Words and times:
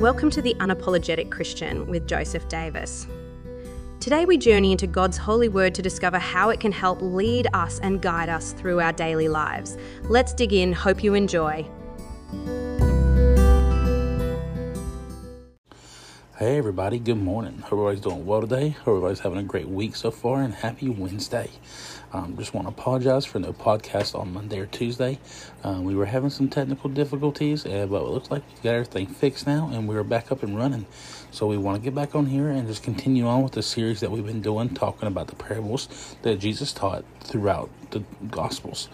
Welcome 0.00 0.30
to 0.30 0.40
The 0.40 0.54
Unapologetic 0.54 1.30
Christian 1.30 1.86
with 1.86 2.06
Joseph 2.06 2.48
Davis. 2.48 3.06
Today 4.00 4.24
we 4.24 4.38
journey 4.38 4.72
into 4.72 4.86
God's 4.86 5.18
holy 5.18 5.50
word 5.50 5.74
to 5.74 5.82
discover 5.82 6.18
how 6.18 6.48
it 6.48 6.58
can 6.58 6.72
help 6.72 7.02
lead 7.02 7.48
us 7.52 7.80
and 7.80 8.00
guide 8.00 8.30
us 8.30 8.54
through 8.54 8.80
our 8.80 8.94
daily 8.94 9.28
lives. 9.28 9.76
Let's 10.04 10.32
dig 10.32 10.54
in. 10.54 10.72
Hope 10.72 11.04
you 11.04 11.12
enjoy. 11.12 11.68
Hey 16.40 16.56
everybody, 16.56 16.98
good 16.98 17.18
morning. 17.18 17.58
Hope 17.58 17.72
everybody's 17.72 18.00
doing 18.00 18.24
well 18.24 18.40
today. 18.40 18.70
Hope 18.70 18.88
everybody's 18.88 19.18
having 19.18 19.36
a 19.36 19.42
great 19.42 19.68
week 19.68 19.94
so 19.94 20.10
far 20.10 20.40
and 20.40 20.54
happy 20.54 20.88
Wednesday. 20.88 21.50
Um, 22.14 22.34
just 22.38 22.54
want 22.54 22.66
to 22.66 22.72
apologize 22.72 23.26
for 23.26 23.38
no 23.40 23.52
podcast 23.52 24.18
on 24.18 24.32
Monday 24.32 24.58
or 24.58 24.64
Tuesday. 24.64 25.18
Um, 25.62 25.84
we 25.84 25.94
were 25.94 26.06
having 26.06 26.30
some 26.30 26.48
technical 26.48 26.88
difficulties, 26.88 27.64
but 27.64 27.74
it 27.74 27.90
looks 27.90 28.30
like 28.30 28.42
we 28.48 28.62
got 28.62 28.70
everything 28.70 29.06
fixed 29.06 29.46
now 29.46 29.68
and 29.70 29.86
we're 29.86 30.02
back 30.02 30.32
up 30.32 30.42
and 30.42 30.56
running. 30.56 30.86
So 31.30 31.46
we 31.46 31.58
want 31.58 31.76
to 31.76 31.82
get 31.82 31.94
back 31.94 32.14
on 32.14 32.24
here 32.24 32.48
and 32.48 32.66
just 32.66 32.82
continue 32.82 33.26
on 33.26 33.42
with 33.42 33.52
the 33.52 33.62
series 33.62 34.00
that 34.00 34.10
we've 34.10 34.24
been 34.24 34.40
doing, 34.40 34.70
talking 34.70 35.08
about 35.08 35.26
the 35.26 35.36
parables 35.36 36.16
that 36.22 36.36
Jesus 36.36 36.72
taught 36.72 37.04
throughout 37.20 37.68
the 37.90 38.02
Gospels. 38.30 38.88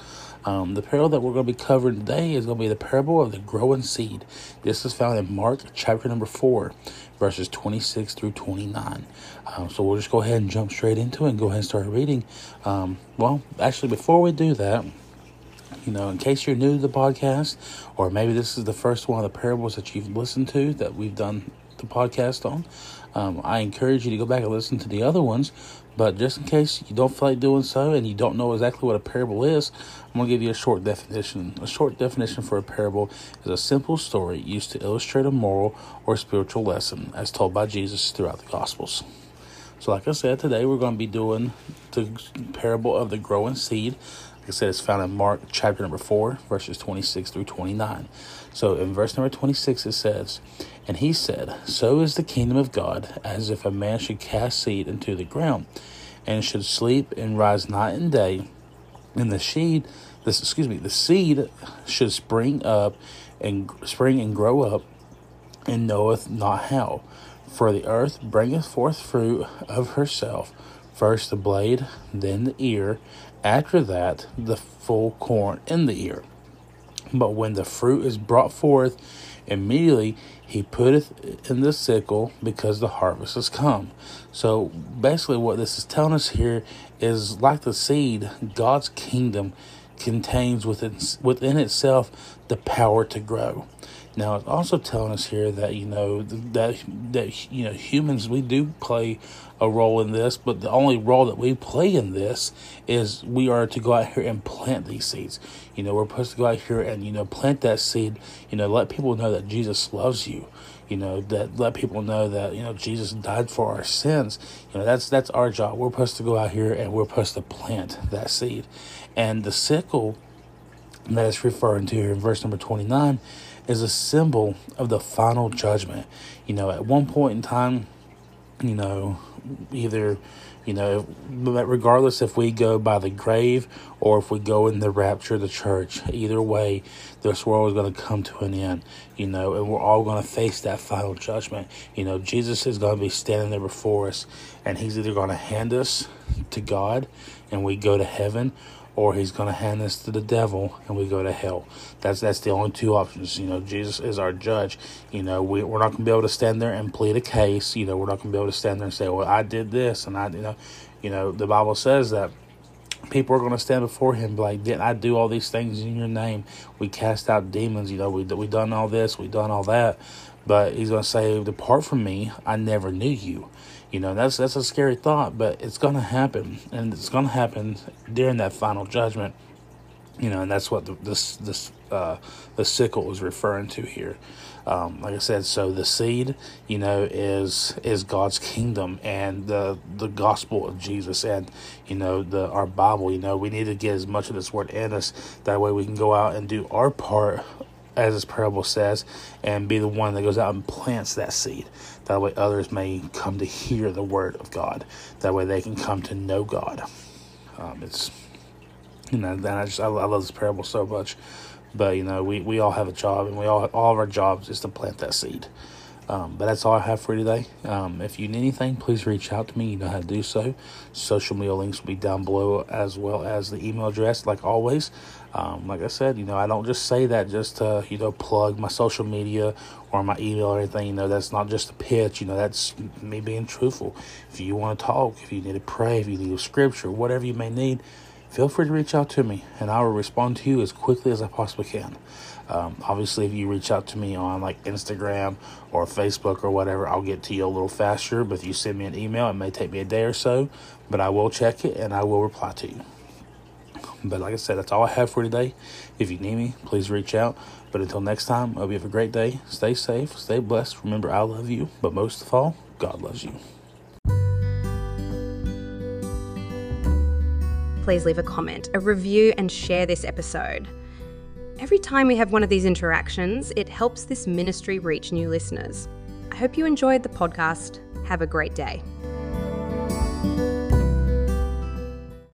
Um, 0.45 0.75
the 0.75 0.83
parable 0.83 1.09
that 1.09 1.21
we're 1.21 1.33
going 1.33 1.47
to 1.47 1.53
be 1.53 1.59
covering 1.59 1.99
today 1.99 2.35
is 2.35 2.47
going 2.47 2.59
to 2.59 2.63
be 2.63 2.69
the 2.69 2.77
parable 2.77 3.21
of 3.21 3.33
the 3.33 3.39
growing 3.39 3.83
seed. 3.83 4.25
This 4.63 4.85
is 4.85 4.93
found 4.95 5.19
in 5.19 5.35
Mark 5.35 5.61
chapter 5.75 6.09
number 6.09 6.27
4, 6.27 6.73
verses 7.19 7.49
26 7.49 8.15
through 8.15 8.33
29. 8.33 9.07
Um, 9.47 9.71
so 9.71 9.83
we'll 9.83 9.97
just 9.97 10.11
go 10.11 10.23
ahead 10.23 10.41
and 10.41 10.51
jump 10.51 10.71
straight 10.71 10.99
into 10.99 11.27
it 11.27 11.31
and 11.31 11.39
go 11.39 11.47
ahead 11.47 11.59
and 11.59 11.65
start 11.65 11.87
reading. 11.87 12.25
Um, 12.65 12.99
well, 13.17 13.43
actually, 13.59 13.89
before 13.89 14.21
we 14.21 14.33
do 14.33 14.55
that, 14.55 14.85
you 15.85 15.93
know, 15.93 16.09
in 16.09 16.19
case 16.19 16.47
you're 16.47 16.57
new 16.57 16.77
to 16.77 16.83
the 16.83 16.89
podcast, 16.89 17.57
or 17.97 18.11
maybe 18.11 18.33
this 18.33 18.59
is 18.59 18.65
the 18.65 18.73
first 18.73 19.09
one 19.09 19.25
of 19.25 19.33
the 19.33 19.39
parables 19.39 19.77
that 19.77 19.95
you've 19.95 20.15
listened 20.17 20.49
to 20.49 20.75
that 20.75 20.95
we've 20.95 21.15
done 21.15 21.51
the 21.79 21.87
podcast 21.87 22.45
on, 22.45 22.65
um, 23.15 23.41
I 23.45 23.61
encourage 23.61 24.05
you 24.05 24.11
to 24.11 24.17
go 24.17 24.27
back 24.27 24.43
and 24.43 24.51
listen 24.51 24.79
to 24.79 24.89
the 24.89 25.03
other 25.03 25.23
ones. 25.23 25.53
But 25.97 26.19
just 26.19 26.39
in 26.39 26.45
case 26.45 26.83
you 26.89 26.95
don't 26.95 27.15
feel 27.15 27.29
like 27.29 27.41
doing 27.41 27.63
so 27.63 27.93
and 27.93 28.07
you 28.07 28.15
don't 28.15 28.37
know 28.37 28.53
exactly 28.53 28.87
what 28.87 28.97
a 28.97 29.01
parable 29.01 29.45
is, 29.45 29.73
I'm 30.07 30.19
going 30.19 30.29
to 30.29 30.35
give 30.35 30.43
you 30.43 30.51
a 30.51 30.55
short 30.55 30.85
definition. 30.85 31.55
A 31.63 31.67
short 31.67 31.99
definition 31.99 32.43
for 32.43 32.59
a 32.59 32.63
parable 32.63 33.11
is 33.45 33.51
a 33.51 33.57
simple 33.57 33.97
story 33.97 34.39
used 34.39 34.73
to 34.73 34.83
illustrate 34.83 35.25
a 35.25 35.31
moral 35.31 35.75
or 36.05 36.17
spiritual 36.17 36.65
lesson 36.65 37.13
as 37.15 37.31
told 37.31 37.55
by 37.55 37.67
Jesus 37.67 38.11
throughout 38.11 38.39
the 38.39 38.47
Gospels. 38.47 39.05
So, 39.79 39.93
like 39.93 40.09
I 40.09 40.13
said, 40.13 40.39
today 40.39 40.65
we're 40.65 40.79
going 40.79 40.95
to 40.95 40.99
be 40.99 41.07
doing 41.07 41.53
the 41.93 42.09
parable 42.53 42.97
of 42.97 43.11
the 43.11 43.19
growing 43.19 43.55
seed. 43.55 43.97
Like 44.47 44.51
I 44.51 44.59
said, 44.59 44.69
it's 44.69 44.81
found 44.81 45.03
in 45.03 45.11
Mark 45.11 45.41
chapter 45.51 45.83
number 45.83 45.99
4, 45.99 46.39
verses 46.49 46.79
26 46.79 47.31
through 47.33 47.47
29. 47.47 48.09
So, 48.53 48.77
in 48.77 48.95
verse 48.95 49.17
number 49.17 49.29
26, 49.29 49.87
it 49.87 49.91
says, 49.91 50.41
And 50.87 50.99
he 50.99 51.13
said, 51.13 51.57
So 51.65 51.99
is 51.99 52.15
the 52.15 52.23
kingdom 52.23 52.57
of 52.57 52.71
God, 52.71 53.21
as 53.25 53.51
if 53.51 53.65
a 53.65 53.73
man 53.73 53.99
should 53.99 54.21
cast 54.21 54.63
seed 54.63 54.87
into 54.87 55.17
the 55.17 55.25
ground, 55.25 55.67
and 56.29 56.45
should 56.45 56.65
sleep 56.65 57.13
and 57.17 57.37
rise 57.37 57.69
night 57.69 57.97
and 57.97 58.13
day, 58.13 58.49
and 59.17 59.33
the 59.33 59.41
seed, 59.41 59.83
this 60.25 60.39
excuse 60.39 60.69
me, 60.69 60.77
the 60.77 60.91
seed 60.91 61.51
should 61.85 62.13
spring 62.13 62.65
up 62.65 62.95
and 63.41 63.69
spring 63.83 64.21
and 64.21 64.37
grow 64.37 64.63
up, 64.63 64.85
and 65.67 65.89
knoweth 65.89 66.31
not 66.31 66.67
how. 66.67 67.03
For 67.49 67.73
the 67.73 67.85
earth 67.85 68.23
bringeth 68.23 68.69
forth 68.69 69.01
fruit 69.01 69.45
of 69.69 69.95
herself, 69.95 70.53
first 70.97 71.31
the 71.31 71.37
blade, 71.37 71.87
then 72.13 72.45
the 72.45 72.55
ear, 72.59 72.99
after 73.45 73.83
that 73.83 74.27
the 74.37 74.57
full 74.57 75.13
corn 75.13 75.61
in 75.67 75.87
the 75.87 76.05
ear. 76.05 76.25
But 77.13 77.35
when 77.35 77.53
the 77.53 77.65
fruit 77.65 78.05
is 78.05 78.19
brought 78.19 78.53
forth, 78.53 78.97
immediately 79.47 80.17
he 80.45 80.63
putteth 80.63 81.51
in 81.51 81.61
the 81.61 81.73
sickle 81.73 82.33
because 82.43 82.81
the 82.81 82.89
harvest 82.89 83.37
is 83.37 83.49
come. 83.49 83.91
So 84.33 84.67
basically, 85.01 85.37
what 85.37 85.59
this 85.59 85.79
is 85.79 85.85
telling 85.85 86.15
us 86.15 86.31
here 86.31 86.65
is 86.99 87.41
like 87.41 87.61
the 87.61 87.75
seed, 87.75 88.31
God's 88.55 88.89
kingdom 88.91 89.53
contains 89.99 90.67
within 90.67 90.99
within 91.23 91.57
itself 91.57 92.39
the 92.49 92.57
power 92.57 93.05
to 93.05 93.21
grow. 93.21 93.67
Now, 94.17 94.37
it's 94.37 94.49
also 94.49 94.79
telling 94.79 95.13
us 95.13 95.27
here 95.27 95.51
that 95.53 95.75
you 95.75 95.85
know 95.85 96.23
that 96.23 96.83
that 97.13 97.53
you 97.53 97.65
know 97.65 97.73
humans 97.73 98.31
we 98.31 98.41
do 98.41 98.73
play 98.81 99.19
a 99.61 99.69
role 99.69 100.01
in 100.01 100.13
this, 100.13 100.39
but 100.39 100.63
the 100.63 100.71
only 100.71 100.97
role 100.97 101.27
that 101.27 101.37
we 101.37 101.55
play 101.55 101.95
in 101.95 102.13
this 102.13 102.53
is 102.87 103.23
we 103.25 103.51
are 103.51 103.67
to 103.67 103.79
go 103.79 103.93
out 103.93 104.15
here 104.15 104.27
and 104.27 104.43
plant 104.43 104.87
these 104.87 105.05
seeds. 105.05 105.39
You 105.75 105.83
know, 105.83 105.95
we're 105.95 106.09
supposed 106.09 106.31
to 106.31 106.37
go 106.39 106.47
out 106.47 106.61
here 106.61 106.81
and 106.81 107.05
you 107.05 107.13
know 107.13 107.27
plant 107.27 107.61
that 107.61 107.79
seed. 107.79 108.19
You 108.51 108.57
know, 108.57 108.69
let 108.69 108.89
people 108.89 109.15
know 109.17 109.31
that 109.33 109.49
Jesus 109.49 109.93
loves 109.93 110.27
you. 110.27 110.49
You 110.89 110.97
know 110.97 111.21
that 111.21 111.59
let 111.59 111.75
people 111.75 112.01
know 112.01 112.27
that 112.27 112.55
you 112.55 112.63
know 112.63 112.73
Jesus 112.73 113.13
died 113.13 113.51
for 113.51 113.71
our 113.75 113.85
sins. 113.85 114.39
You 114.73 114.81
know 114.81 114.87
that's 114.87 115.11
that's 115.11 115.29
our 115.31 115.51
job. 115.51 115.77
We're 115.77 115.91
supposed 115.91 116.17
to 116.17 116.23
go 116.23 116.39
out 116.39 116.53
here 116.53 116.73
and 116.73 116.91
we're 116.91 117.05
supposed 117.05 117.35
to 117.35 117.43
plant 117.43 117.99
that 118.11 118.31
seed, 118.31 118.67
and 119.15 119.45
the 119.45 119.53
sickle 119.53 120.17
that 121.11 121.27
is 121.27 121.45
referring 121.45 121.87
to 121.87 121.97
here 121.97 122.13
in 122.13 122.19
verse 122.19 122.43
number 122.43 122.57
twenty 122.57 122.85
nine 122.85 123.21
is 123.67 123.83
a 123.83 123.89
symbol 123.89 124.55
of 124.77 124.89
the 124.89 125.01
final 125.01 125.51
judgment. 125.51 126.07
You 126.47 126.55
know, 126.55 126.71
at 126.71 126.87
one 126.87 127.07
point 127.07 127.37
in 127.37 127.43
time, 127.43 127.87
you 128.63 128.75
know, 128.75 129.19
either, 129.73 130.17
you 130.65 130.75
know, 130.75 131.07
regardless 131.29 132.23
if 132.23 132.37
we 132.37 132.51
go 132.51 132.79
by 132.79 132.99
the 132.99 133.11
grave 133.11 133.69
or 134.01 134.19
if 134.19 134.31
we 134.31 134.39
go 134.39 134.67
in 134.67 134.81
the 134.81 134.91
rapture 134.91 135.35
of 135.35 135.41
the 135.41 135.49
church, 135.49 136.01
either 136.11 136.41
way, 136.41 136.83
this 137.23 137.45
world 137.45 137.69
is 137.69 137.75
going 137.75 137.93
to 137.93 138.01
come 138.01 138.23
to 138.23 138.39
an 138.39 138.55
end, 138.55 138.85
you 139.17 139.27
know, 139.27 139.55
and 139.55 139.69
we're 139.69 139.81
all 139.81 140.05
going 140.05 140.23
to 140.23 140.29
face 140.29 140.61
that 140.63 140.81
final 140.81 141.15
judgment. 141.15 141.69
You 141.95 142.05
know, 142.05 142.19
Jesus 142.19 142.67
is 142.67 142.79
going 142.79 142.97
to 142.97 143.01
be 143.01 143.09
standing 143.09 143.51
there 143.51 143.61
before 143.61 144.09
us, 144.09 144.27
and 144.65 144.79
he's 144.79 144.99
either 144.99 145.13
going 145.13 145.31
to 145.31 145.37
hand 145.37 145.73
us 145.73 146.09
to 146.51 146.61
God 146.61 147.07
and 147.51 147.65
we 147.65 147.77
go 147.77 147.97
to 147.97 148.05
heaven, 148.05 148.53
or 148.97 149.13
he's 149.15 149.31
going 149.31 149.47
to 149.47 149.53
hand 149.53 149.83
us 149.83 149.97
to 150.03 150.11
the 150.11 150.23
devil 150.23 150.75
and 150.89 150.97
we 150.97 151.07
go 151.07 151.23
to 151.23 151.31
hell. 151.31 151.69
That's 152.01 152.21
that's 152.21 152.41
the 152.41 152.51
only 152.51 152.71
two 152.71 152.97
options. 152.97 153.39
You 153.39 153.47
know, 153.47 153.61
Jesus 153.61 154.01
is 154.01 154.19
our 154.19 154.33
judge. 154.33 154.79
You 155.13 155.23
know, 155.23 155.43
we, 155.43 155.63
we're 155.63 155.79
not 155.79 155.93
going 155.93 155.99
to 155.99 156.05
be 156.05 156.11
able 156.11 156.23
to 156.23 156.29
stand 156.29 156.61
there 156.61 156.73
and 156.73 156.93
plead 156.93 157.17
a 157.17 157.21
case. 157.21 157.77
You 157.77 157.87
know, 157.87 157.97
we're 157.97 158.07
not 158.07 158.17
going 158.17 158.33
to 158.33 158.33
be 158.33 158.39
able 158.39 158.51
to 158.51 158.57
stand 158.57 158.81
there 158.81 158.87
and 158.87 158.95
say, 158.95 159.09
well, 159.09 159.29
I 159.29 159.43
did 159.43 159.71
this 159.71 160.07
and 160.07 160.17
I, 160.17 160.29
you 160.29 160.41
know, 160.41 160.57
you 161.03 161.11
know, 161.11 161.31
the 161.31 161.47
Bible 161.47 161.75
says 161.75 162.11
that 162.11 162.31
people 163.11 163.37
are 163.37 163.39
going 163.39 163.53
to 163.53 163.59
stand 163.59 163.83
before 163.83 164.15
him 164.15 164.35
like 164.37 164.65
didn't 164.65 164.81
i 164.81 164.93
do 164.93 165.17
all 165.17 165.29
these 165.29 165.49
things 165.49 165.81
in 165.81 165.97
your 165.97 166.09
name 166.09 166.43
we 166.81 166.89
cast 166.89 167.31
out 167.31 167.53
demons 167.53 167.93
you 167.93 167.99
know 167.99 168.11
we, 168.11 168.25
we 168.25 168.49
done 168.49 168.73
all 168.73 168.89
this 168.89 169.17
we 169.17 169.29
done 169.29 169.49
all 169.49 169.63
that 169.63 169.97
but 170.47 170.75
he's 170.75 170.91
going 170.91 171.03
to 171.03 171.09
say 171.09 171.43
depart 171.43 171.85
from 171.85 172.05
me 172.05 172.33
i 172.45 172.57
never 172.57 172.93
knew 172.93 173.11
you 173.11 173.49
you 173.91 174.01
know, 174.01 174.15
that's 174.15 174.37
that's 174.37 174.57
a 174.57 174.65
scary 174.65 174.97
thought, 174.97 175.39
but 175.39 175.63
it's 175.63 175.79
going 175.79 175.95
to 175.95 176.01
happen, 176.01 176.59
and 176.73 176.93
it's 176.93 177.09
going 177.09 177.27
to 177.27 177.31
happen 177.31 177.77
during 178.13 178.39
that 178.39 178.53
final 178.53 178.85
judgment. 178.85 179.35
You 180.19 180.31
know, 180.31 180.43
and 180.43 180.51
that's 180.51 180.71
what 180.71 180.87
the, 180.87 180.95
this 181.03 181.37
this 181.37 181.71
uh, 181.91 182.17
the 182.57 182.65
sickle 182.65 183.11
is 183.13 183.23
referring 183.23 183.69
to 183.69 183.83
here. 183.83 184.17
Um, 184.67 185.01
like 185.01 185.15
I 185.15 185.19
said, 185.19 185.45
so 185.45 185.71
the 185.71 185.85
seed, 185.85 186.35
you 186.67 186.79
know, 186.79 187.05
is 187.05 187.75
is 187.85 188.03
God's 188.03 188.41
kingdom 188.41 188.99
and 189.05 189.47
the 189.47 189.79
the 189.97 190.09
gospel 190.09 190.67
of 190.67 190.79
Jesus, 190.79 191.25
and 191.25 191.49
you 191.87 191.95
know, 191.95 192.25
the 192.25 192.49
our 192.49 192.67
Bible. 192.67 193.13
You 193.13 193.19
know, 193.19 193.37
we 193.37 193.51
need 193.51 193.65
to 193.65 193.75
get 193.77 193.95
as 193.95 194.07
much 194.09 194.31
of 194.31 194.35
this 194.35 194.53
word 194.53 194.71
in 194.71 194.93
us. 194.93 195.13
That 195.45 195.61
way, 195.61 195.71
we 195.71 195.85
can 195.85 195.95
go 195.95 196.13
out 196.13 196.35
and 196.35 196.49
do 196.49 196.67
our 196.73 196.91
part 196.91 197.45
as 197.97 198.15
this 198.15 198.25
parable 198.25 198.63
says, 198.63 199.05
and 199.43 199.69
be 199.69 199.79
the 199.79 199.89
one 199.89 200.15
that 200.15 200.23
goes 200.23 200.39
out 200.39 200.55
and 200.55 200.67
plants 200.67 201.15
that 201.15 201.33
seed. 201.33 201.67
That 202.07 202.21
way, 202.21 202.33
others 202.37 202.71
may 202.71 203.03
come 203.13 203.39
to 203.39 203.45
hear 203.45 203.91
the 203.91 204.03
word 204.03 204.37
of 204.37 204.51
God. 204.51 204.85
That 205.21 205.35
way, 205.35 205.45
they 205.45 205.63
can 205.63 205.77
come 205.77 206.03
to 206.03 206.15
know 206.15 206.45
God. 206.45 206.83
Um, 207.59 207.83
it's 207.83 208.11
you 209.11 209.19
know, 209.19 209.33
and 209.33 209.47
I 209.47 209.65
just 209.65 209.81
I, 209.81 209.87
I 209.87 210.05
love 210.05 210.23
this 210.23 210.31
parable 210.31 210.65
so 210.65 210.87
much. 210.87 211.17
But 211.75 211.97
you 211.97 212.05
know, 212.05 212.23
we, 212.23 212.41
we 212.41 212.59
all 212.61 212.73
have 212.73 212.89
a 212.89 212.93
job, 212.93 213.27
and 213.27 213.37
we 213.37 213.47
all 213.47 213.65
all 213.67 213.93
of 213.93 213.99
our 213.99 214.07
jobs 214.07 214.49
is 214.49 214.61
to 214.61 214.69
plant 214.69 214.99
that 214.99 215.15
seed. 215.15 215.47
Um, 216.09 216.37
but 216.37 216.47
that's 216.47 216.65
all 216.65 216.75
I 216.75 216.81
have 216.81 217.01
for 217.01 217.15
you 217.15 217.25
today. 217.25 217.47
Um, 217.65 218.01
if 218.01 218.19
you 218.19 218.29
need 218.29 218.39
anything, 218.39 218.77
please 218.77 219.07
reach 219.07 219.33
out 219.33 219.49
to 219.49 219.59
me. 219.59 219.71
You 219.71 219.77
know 219.77 219.89
how 219.89 220.01
to 220.01 220.07
do 220.07 220.23
so. 220.23 220.55
Social 220.93 221.37
media 221.37 221.55
links 221.55 221.81
will 221.81 221.89
be 221.89 221.97
down 221.97 222.25
below, 222.25 222.65
as 222.69 222.97
well 222.97 223.25
as 223.25 223.51
the 223.51 223.67
email 223.67 223.89
address, 223.89 224.25
like 224.25 224.45
always. 224.45 224.91
Um, 225.35 225.67
like 225.67 225.83
I 225.83 225.89
said, 225.89 226.17
you 226.17 226.25
know, 226.25 226.37
I 226.37 226.47
don't 226.47 226.65
just 226.65 226.87
say 226.87 227.07
that 227.07 227.29
just 227.29 227.59
to, 227.59 227.85
you 227.91 227.99
know, 227.99 228.13
plug 228.13 228.59
my 228.59 228.69
social 228.69 229.05
media 229.05 229.55
or 229.93 230.03
my 230.03 230.17
email 230.19 230.47
or 230.47 230.59
anything. 230.61 230.87
You 230.87 230.93
know, 230.93 231.09
that's 231.09 231.33
not 231.33 231.49
just 231.49 231.71
a 231.71 231.75
pitch. 231.75 232.21
You 232.21 232.29
know, 232.29 232.37
that's 232.37 232.75
me 233.03 233.21
being 233.21 233.45
truthful. 233.45 233.95
If 234.33 234.41
you 234.41 234.55
want 234.57 234.79
to 234.79 234.85
talk, 234.87 235.17
if 235.23 235.33
you 235.33 235.41
need 235.41 235.55
to 235.55 235.61
pray, 235.61 236.01
if 236.01 236.09
you 236.09 236.17
need 236.17 236.33
a 236.33 236.39
scripture, 236.39 236.91
whatever 236.91 237.27
you 237.27 237.35
may 237.35 237.51
need, 237.51 237.81
feel 238.37 238.51
free 238.51 238.67
to 238.67 238.73
reach 238.73 238.95
out 238.95 239.09
to 239.09 239.25
me 239.25 239.43
and 239.59 239.71
I 239.71 239.81
will 239.81 239.93
respond 239.93 240.37
to 240.37 240.51
you 240.51 240.61
as 240.61 240.71
quickly 240.71 241.11
as 241.11 241.23
I 241.23 241.27
possibly 241.27 241.65
can. 241.65 241.97
Um, 242.51 242.77
obviously, 242.83 243.25
if 243.25 243.33
you 243.33 243.49
reach 243.49 243.71
out 243.71 243.87
to 243.89 243.99
me 243.99 244.15
on 244.15 244.43
like 244.43 244.63
Instagram 244.65 245.37
or 245.73 245.87
Facebook 245.87 246.45
or 246.45 246.51
whatever, 246.51 246.87
I'll 246.87 247.01
get 247.01 247.23
to 247.25 247.35
you 247.35 247.47
a 247.47 247.49
little 247.49 247.71
faster. 247.71 248.25
But 248.25 248.41
if 248.41 248.47
you 248.47 248.53
send 248.53 248.79
me 248.79 248.85
an 248.85 248.95
email, 248.95 249.31
it 249.31 249.33
may 249.33 249.51
take 249.51 249.73
me 249.73 249.79
a 249.79 249.87
day 249.87 250.05
or 250.05 250.13
so, 250.13 250.51
but 250.91 251.01
I 251.01 251.09
will 251.09 251.31
check 251.31 251.65
it 251.65 251.79
and 251.79 251.95
I 251.95 252.05
will 252.05 252.23
reply 252.23 252.53
to 252.53 252.69
you. 252.69 252.85
But 254.05 254.21
like 254.21 254.35
I 254.35 254.37
said, 254.37 254.59
that's 254.59 254.71
all 254.71 254.83
I 254.83 254.91
have 254.91 255.09
for 255.09 255.23
today. 255.23 255.55
If 255.99 256.11
you 256.11 256.19
need 256.19 256.35
me, 256.35 256.55
please 256.67 256.91
reach 256.91 257.15
out. 257.15 257.39
But 257.73 257.81
until 257.81 258.03
next 258.03 258.27
time, 258.27 258.53
I 258.59 258.61
hope 258.61 258.69
you 258.69 258.75
have 258.75 258.85
a 258.85 258.91
great 258.91 259.13
day. 259.13 259.41
Stay 259.49 259.73
safe, 259.73 260.19
stay 260.19 260.41
blessed. 260.41 260.85
Remember, 260.85 261.11
I 261.11 261.23
love 261.23 261.49
you, 261.49 261.71
but 261.81 261.95
most 261.95 262.21
of 262.21 262.35
all, 262.35 262.55
God 262.79 263.01
loves 263.01 263.25
you. 263.25 263.33
Please 267.87 268.05
leave 268.05 268.19
a 268.19 268.23
comment, 268.25 268.69
a 268.75 268.81
review, 268.81 269.33
and 269.39 269.49
share 269.49 269.87
this 269.87 270.05
episode. 270.05 270.67
Every 271.61 271.79
time 271.79 272.09
we 272.09 272.17
have 272.17 272.33
one 272.33 272.43
of 272.43 272.49
these 272.49 272.65
interactions, 272.65 273.53
it 273.55 273.69
helps 273.69 274.03
this 274.03 274.27
ministry 274.27 274.81
reach 274.81 275.13
new 275.13 275.29
listeners. 275.29 275.89
I 276.33 276.35
hope 276.35 276.59
you 276.59 276.67
enjoyed 276.67 277.05
the 277.05 277.09
podcast. 277.09 277.79
Have 278.09 278.23
a 278.23 278.27
great 278.27 278.57
day. 278.57 278.83